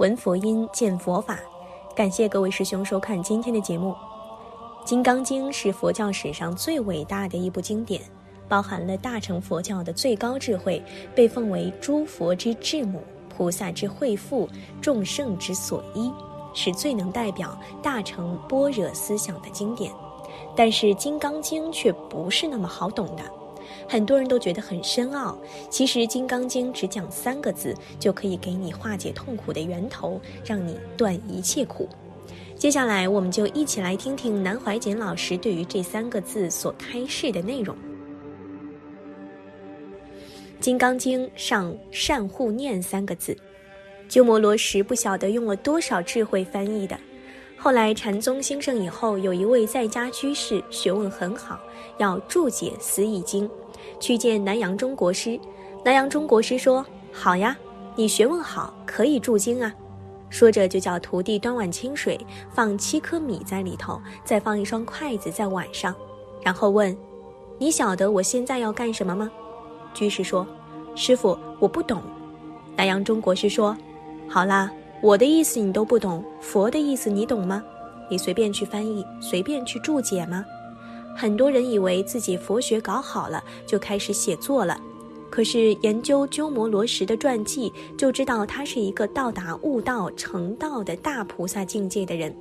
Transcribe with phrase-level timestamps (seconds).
[0.00, 1.38] 闻佛音，见佛法。
[1.94, 3.90] 感谢各位师兄收看今天的节目。
[4.82, 8.00] 《金刚经》是佛教史上最伟大的一部经典，
[8.48, 10.82] 包含了大乘佛教的最高智慧，
[11.14, 14.48] 被奉为诸佛之智母、菩萨之慧父、
[14.80, 16.10] 众圣之所依，
[16.54, 19.92] 是最能代表大乘般若思想的经典。
[20.56, 23.22] 但是，《金刚经》却不是那么好懂的。
[23.88, 25.38] 很多人都觉得很深奥，
[25.68, 31.88] 其实《金刚经》只讲三个字，就可以给你化解痛苦的源头，让你断一切苦。
[32.56, 37.74] 接下来，我们就一起来听听南怀瑾老师对于这三个字所开示的内容。
[40.60, 43.34] 《金刚经》上“善护念”三个字，
[44.10, 46.98] 鸠摩罗什不晓得用了多少智慧翻译的。
[47.56, 51.58] 后来禅宗兴盛以后，有一位在家居士学问很好，
[51.96, 53.48] 要注解《思义经》。
[53.98, 55.38] 去见南阳中国师，
[55.84, 57.56] 南阳中国师说：“好呀，
[57.96, 59.72] 你学问好，可以注经啊。”
[60.30, 62.18] 说着就叫徒弟端碗清水，
[62.52, 65.94] 放七颗米在里头，再放一双筷子在碗上，
[66.40, 66.96] 然后问
[67.58, 69.28] ：“你晓得我现在要干什么吗？”
[69.92, 70.46] 居士说
[70.94, 72.00] ：“师傅，我不懂。”
[72.76, 73.76] 南阳中国师说
[74.28, 74.70] ：“好啦，
[75.02, 77.60] 我的意思你都不懂，佛的意思你懂吗？
[78.08, 80.44] 你随便去翻译，随便去注解吗？”
[81.16, 84.80] 很多人以为自己佛学搞好了，就开始写作了。
[85.30, 92.34] 可是研究鸠摩罗什的传记，就知道他是一个到达悟道成道的大菩萨境界的人。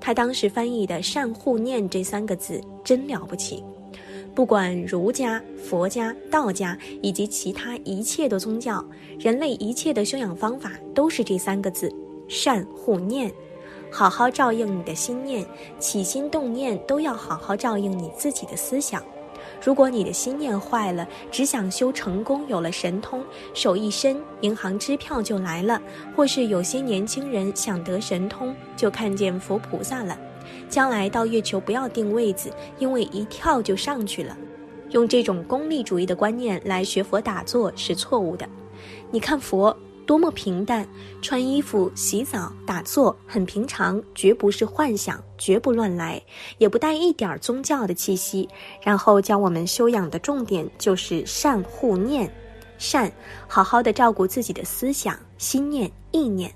[0.00, 3.62] 他当时翻译的“善护念”这三个字真了不起。
[4.34, 8.82] 不管儒家、佛家、道家以及其他一切的宗教，
[9.18, 11.92] 人类一切的修养方法都是这三个字：
[12.28, 13.30] 善护念。
[13.92, 15.46] 好好照应你的心念，
[15.78, 19.02] 起心动念都要好好照应你自己的思想。
[19.62, 25.78] 如果你的心念坏了，只想修成功，有了神通，手一伸，银行支票就来了；
[26.16, 30.18] 或是有些年轻人想得神通，就看见佛菩萨了。
[30.70, 34.34] 将来到月球不要定位子，因为一跳就上去了。
[34.90, 38.48] 用这种功利主义的观念来学佛打坐是错误的。
[39.10, 39.76] 你看佛。
[40.06, 40.86] 多么平淡，
[41.20, 46.22] 穿衣服、洗澡、打坐很平常，绝不是幻想，绝不乱来，
[46.58, 48.48] 也不带一点宗教的气息。
[48.82, 52.32] 然后教我们修养的重点就是善护念，
[52.78, 53.10] 善，
[53.46, 56.52] 好好的照顾自己的思想、心念、意念。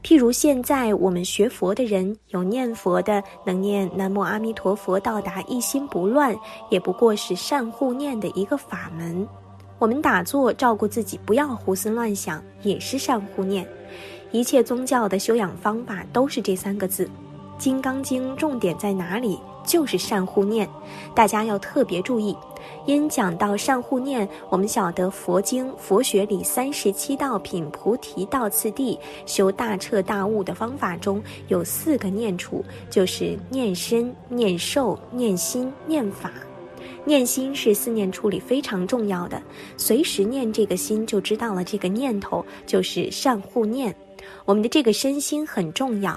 [0.00, 6.36] 譬如现在我们学佛的人，有念佛的，能念南无阿弥陀佛到达一心不乱，
[6.70, 9.26] 也不过是善护念的一个法门。
[9.78, 13.66] 我们打坐照顾自己，不要胡思乱想，也是善护念。
[14.32, 17.04] 一切宗教的修养方法都是这三个字，
[17.58, 19.38] 《金刚经》重点在哪里？
[19.64, 20.66] 就是善护念。
[21.14, 22.34] 大家要特别注意，
[22.86, 36.32] 因讲到善护念，我们晓得佛经、佛学里三十七道品菩提道次第修大彻大悟的方法中有四个念处，就是念身、念受、念心、念法。
[37.08, 39.40] 念心是四念处里非常重要的，
[39.78, 43.96] 随时念这个心，就知道了这个念头就是善护念。
[44.44, 46.14] 我们的这个身心很重要，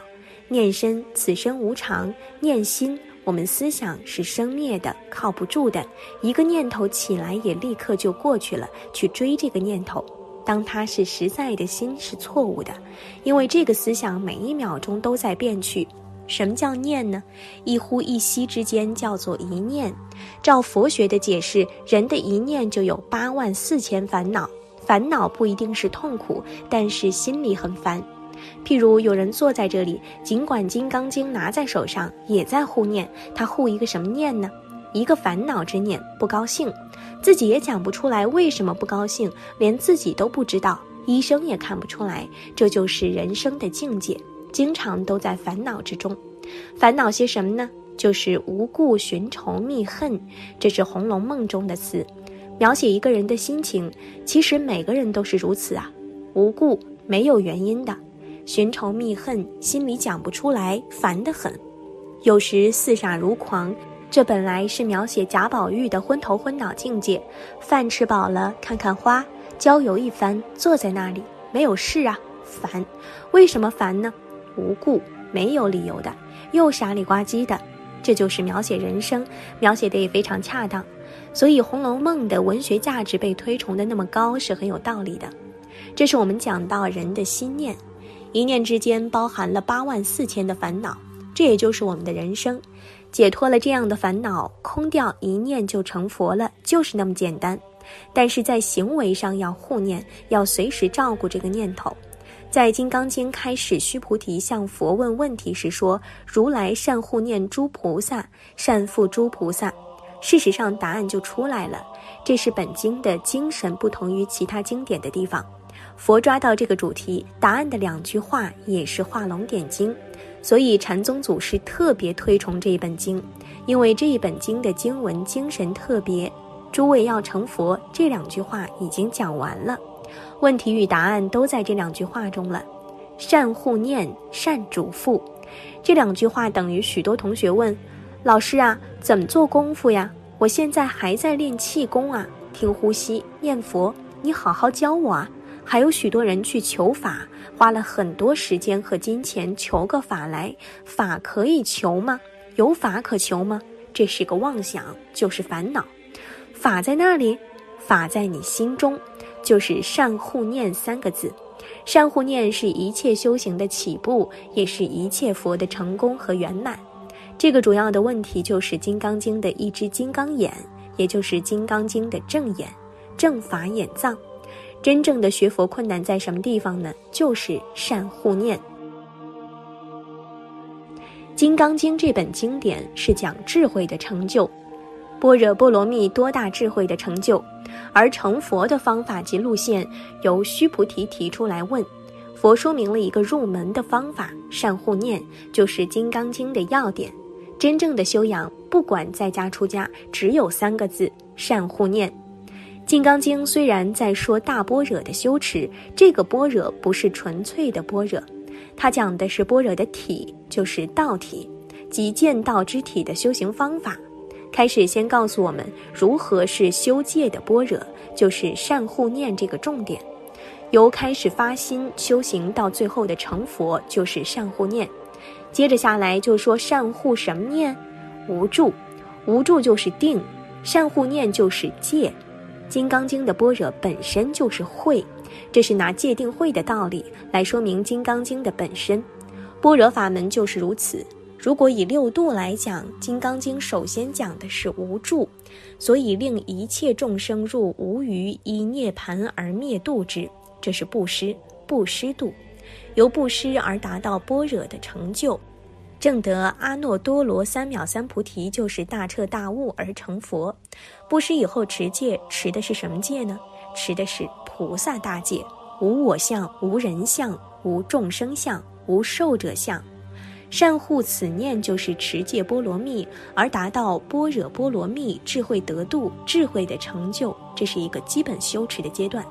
[0.49, 5.81] 念身此生无常，念心我们思想是生灭的，靠不住的，
[6.21, 10.03] 一个念头起来也立刻就过去了，去追这个念头，
[10.45, 12.73] 当它是实在的心是错误的，
[13.23, 15.87] 因为这个思想每一秒钟都在变去。
[16.31, 17.21] 什么叫念呢？
[17.65, 19.93] 一呼一吸之间叫做一念。
[20.41, 24.49] 照佛学的解释，人的一念就有八万四千烦恼。
[24.85, 28.01] 烦恼不一定是痛苦，但是心里很烦。
[28.65, 33.07] 譬如有人坐在这里，尽管《金刚经》拿在手上，也在护念。
[33.35, 34.49] 他护一个什么念呢？
[34.93, 36.71] 一个烦恼之念，不高兴。
[37.21, 42.25] 自己也讲不出来为什么不高兴，连自己都不知道，医生也看不出来。
[42.55, 44.17] 这就是人生的境界。
[44.51, 46.15] 经常都在烦恼之中，
[46.75, 47.69] 烦恼些什么呢？
[47.97, 50.19] 就是无故寻仇觅恨，
[50.59, 52.05] 这是《红楼梦》中的词，
[52.57, 53.91] 描写一个人的心情。
[54.25, 55.91] 其实每个人都是如此啊，
[56.33, 57.95] 无故没有原因的，
[58.45, 61.53] 寻仇觅恨，心里讲不出来，烦得很。
[62.23, 63.75] 有时四傻如狂，
[64.09, 67.21] 这本来是描写贾宝玉的昏头昏脑境界。
[67.59, 69.23] 饭吃饱了，看看花，
[69.59, 71.21] 郊游一番，坐在那里
[71.51, 72.83] 没有事啊，烦。
[73.31, 74.11] 为什么烦呢？
[74.55, 75.01] 无故
[75.31, 76.13] 没有理由的，
[76.51, 77.59] 又傻里呱唧的，
[78.03, 79.25] 这就是描写人生，
[79.59, 80.83] 描写的也非常恰当。
[81.33, 85.27] 所以《红楼梦》的文学价值被推崇的那么高，是很有道理的。
[85.95, 87.75] 这是我们讲到人的心念，
[88.33, 90.97] 一念之间包含了八万四千的烦恼，
[91.33, 92.61] 这也就是我们的人生。
[93.11, 97.59] 解脱了这样的烦恼，空掉一念就成佛了，就是那么简单。
[98.13, 101.95] 但是在行为上要护念，要随时照顾这个念头。
[102.51, 108.27] 在《金刚经》开始，须菩提向佛问问题时说：“如来善护念诸菩萨，
[108.57, 109.73] 善护诸菩萨。”
[110.19, 111.81] 事实上，答案就出来了。
[112.25, 115.45] 这是本经的精神不同于其他经典的地方。
[115.95, 119.95] 佛抓到这个主题，答案的两句话也是画龙点睛，
[120.41, 123.23] 所以禅宗祖师特别推崇这一本经，
[123.65, 126.29] 因为这一本经的经文精神特别。
[126.69, 129.79] 诸位要成佛，这两句话已经讲完了，
[130.39, 132.63] 问题与答案都在这两句话中了。
[133.17, 135.21] 善护念，善嘱咐，
[135.83, 137.75] 这两句话等于许多同学问。
[138.23, 140.11] 老师啊，怎么做功夫呀？
[140.37, 145.29] 我现在还在练气功啊，听呼吸、念佛，你好好教我啊！
[145.63, 147.27] 还有许多人去求法，
[147.57, 152.19] 花了很多时间和金钱求个法来，法可以求吗？
[152.55, 153.61] 有法可求吗？
[153.93, 155.85] 这是个妄想，就是烦恼。
[156.53, 157.37] 法在那里？
[157.77, 158.99] 法在你心中，
[159.43, 161.31] 就是善护念三个字。
[161.85, 166.79] 善护念是一切修行的起步，也是一切佛的成功和圆满。
[167.37, 170.53] 这个主要的问题就是《金刚经》的一只金刚眼，
[170.97, 172.67] 也就是《金刚经》的正眼、
[173.17, 174.15] 正法眼藏。
[174.81, 176.93] 真正的学佛困难在什么地方呢？
[177.11, 178.57] 就是善护念。
[181.35, 184.49] 《金刚经》这本经典是讲智慧的成就，
[185.19, 187.43] 般若波罗蜜多大智慧的成就，
[187.93, 189.87] 而成佛的方法及路线
[190.23, 191.85] 由须菩提提出来问，
[192.35, 197.11] 佛说明了一个入门的方法，善护念就是《金刚经》的要点。
[197.59, 202.09] 真正的修养，不管在家出家，只有三个字：善护念。
[202.87, 208.19] 《金刚经》虽然在说大般若的修持，这个般若不是纯粹的般若，
[208.75, 211.47] 它讲的是般若的体，就是道体，
[211.91, 213.95] 即见道之体的修行方法。
[214.51, 217.79] 开始先告诉我们如何是修戒的般若，
[218.15, 220.01] 就是善护念这个重点。
[220.71, 224.87] 由开始发心修行到最后的成佛，就是善护念。
[225.51, 227.75] 接着下来就说善护什么念？
[228.27, 228.71] 无助，
[229.25, 230.21] 无助就是定，
[230.63, 232.11] 善护念就是戒。
[232.69, 235.03] 金刚经的般若本身就是慧，
[235.51, 239.03] 这是拿戒定慧的道理来说明金刚经的本身。
[239.59, 241.05] 般若法门就是如此。
[241.41, 245.27] 如果以六度来讲，金刚经首先讲的是无助，
[245.79, 250.29] 所以令一切众生入无余依涅盘而灭度之，
[250.61, 251.35] 这是布施，
[251.65, 252.31] 布施度。
[252.93, 255.39] 由布施而达到般若的成就，
[255.99, 260.55] 正得阿耨多罗三藐三菩提，就是大彻大悟而成佛。
[261.09, 263.39] 布施以后持戒，持的是什么戒呢？
[263.75, 265.43] 持的是菩萨大戒，
[265.81, 269.83] 无我相，无人相，无众生相，无寿者相。
[270.51, 279.25] 善护此念，就是持戒波罗蜜，而达到般若波罗蜜智慧得度，智慧的成就，这是一个基本修持的阶段。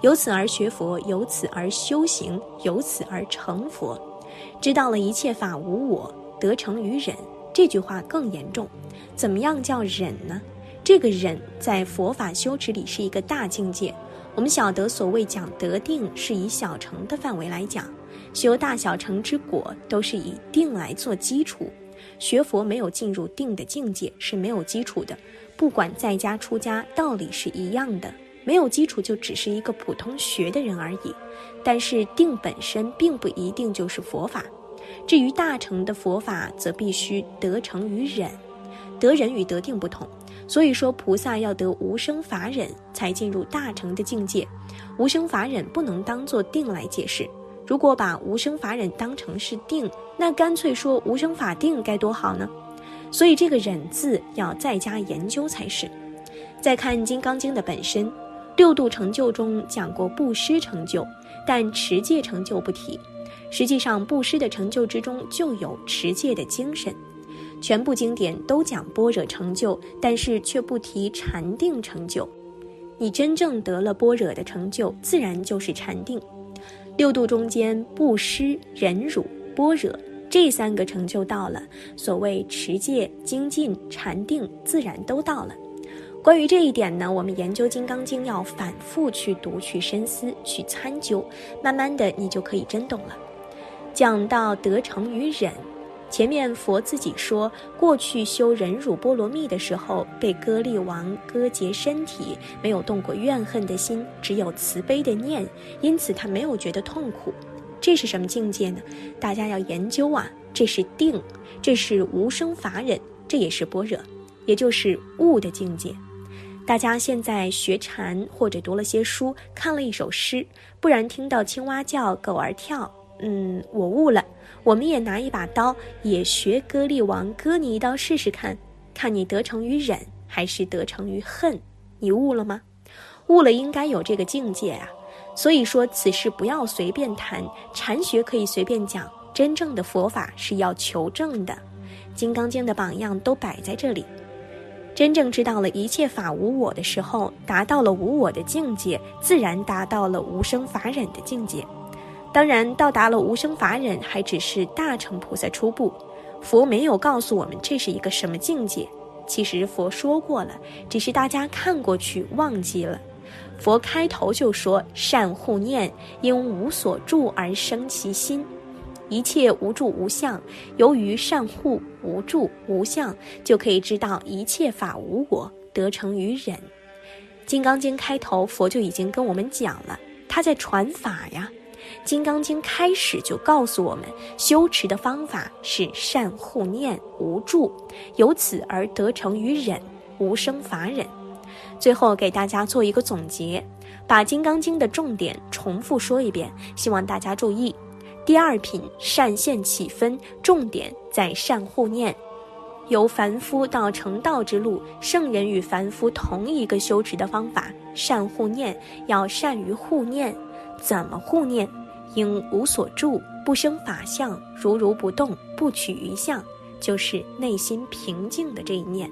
[0.00, 4.00] 由此而学佛，由此而修行，由此而成佛。
[4.60, 7.16] 知道了一切法无我，得成于忍。
[7.52, 8.68] 这句话更严重。
[9.16, 10.40] 怎么样叫忍呢？
[10.84, 13.92] 这个忍在佛法修持里是一个大境界。
[14.34, 17.84] 我们晓得，所谓讲得定，是以小乘的范围来讲，
[18.34, 21.70] 修大小乘之果，都是以定来做基础。
[22.18, 25.16] 学佛没有进入定的境界是没有基础的。
[25.56, 28.12] 不管在家出家，道理是一样的。
[28.44, 31.14] 没有基础就只是一个普通学的人而已，
[31.62, 34.44] 但是定本身并不一定就是佛法。
[35.06, 38.30] 至于大乘的佛法，则必须得成于忍，
[39.00, 40.06] 得忍与得定不同。
[40.46, 44.46] 所以说，菩萨要得无生法忍，才进入大乘的境界。
[44.98, 47.26] 无生法忍不能当做定来解释。
[47.66, 52.48] 如果把无生法忍当成是定，那干脆说无生法定该多好呢？
[53.10, 55.90] 所以这个忍字要再加研究才是。
[56.60, 58.10] 再看《金刚经》的本身。
[58.56, 61.04] 六度成就中讲过布施成就，
[61.44, 63.00] 但持戒成就不提。
[63.50, 66.94] 实际上，布施的成就之中就有持戒的精神。
[67.60, 72.28] 全部经典都讲般若成就，但是却不提禅定成就。
[72.96, 76.20] 你真正得了般若的成就，自然就是禅定。
[76.96, 79.24] 六度中间，不施、忍辱、
[79.56, 79.92] 般若
[80.30, 81.62] 这三个成就到了，
[81.96, 85.54] 所谓持戒、精进、禅定，自然都到了。
[86.22, 91.24] 关于这一点呢，我们研究《金刚经》要反复去读、去深思、去参究，
[91.62, 93.16] 慢慢的你就可以真懂了。
[93.92, 95.52] 讲到得成与忍，
[96.10, 105.44] 前面佛自己说，过去修忍辱波罗蜜的时候，被割力王割截身体，没有动过怨恨的心，只有慈悲的念，
[105.80, 107.34] 因此他没有觉得痛苦。
[107.80, 108.80] 这是什么境界呢？
[109.18, 110.30] 大家要研究啊！
[110.52, 111.20] 这是定，
[111.60, 113.98] 这是无生法忍，这也是般若，
[114.46, 115.92] 也就是悟的境界。
[116.64, 120.46] 大家现在学禅或者读了些书，看了一首诗，
[120.80, 124.24] 不然听到青蛙叫，狗儿跳，嗯，我悟了。
[124.64, 128.56] 我们也拿一把刀，也学割力王割你一刀试试看，
[128.94, 131.60] 看你得成于忍还是得成于恨。
[132.00, 132.60] 你悟了吗？
[133.28, 134.88] 悟了，应该有这个境界啊。
[135.36, 141.52] 所以说，此事不要随便谈，禅学可以随便讲，真正的佛法是要求证的。
[142.14, 144.04] 《金刚经》的榜样都摆在这里。
[144.94, 151.66] 真正知道了一切法无我的时候，达到了无我的境界，自然达到了无生法忍的境界。
[152.34, 155.94] 当然，到达了无生法忍，还只是大乘菩萨初步。
[156.40, 158.88] 佛没有告诉我们这是一个什么境界。
[159.24, 160.58] 其实佛说过了，
[160.90, 163.00] 只是大家看过去忘记了。
[163.56, 165.88] 佛开头就说：“善护念，
[166.22, 168.44] 因无所住而生其心。”
[169.08, 170.42] 一切无住无相，
[170.76, 176.56] 由于善护无住无相，就可以知道一切法无我，得成于忍。
[177.46, 179.96] 《金刚经》开头，佛就已经跟我们讲了，
[180.28, 181.48] 他在传法呀。
[182.02, 184.04] 《金刚经》开始就告诉我们，
[184.36, 187.70] 修持的方法是善护念无住，
[188.16, 189.80] 由此而得成于忍，
[190.18, 191.06] 无生法忍。
[191.78, 193.64] 最后给大家做一个总结，
[194.06, 197.74] 把《金刚经》的重点重复说一遍，希望大家注意。
[198.26, 202.14] 第二品善现起分，重点在善护念。
[202.88, 210.34] 由凡夫到成道之路，圣人与凡夫同一个修持的方法，善护念要善于护念。
[210.80, 211.68] 怎么护念？
[212.14, 216.42] 应无所住，不生法相，如如不动，不取于相，
[216.80, 219.10] 就是内心平静的这一念。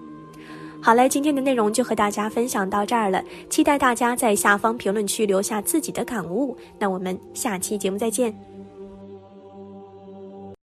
[0.80, 6.56] 好嘞，今天的内容就和大家分享到这儿了，期待大家在下方评论区留下自己的感悟。
[6.78, 8.51] 那我们下期节目再见。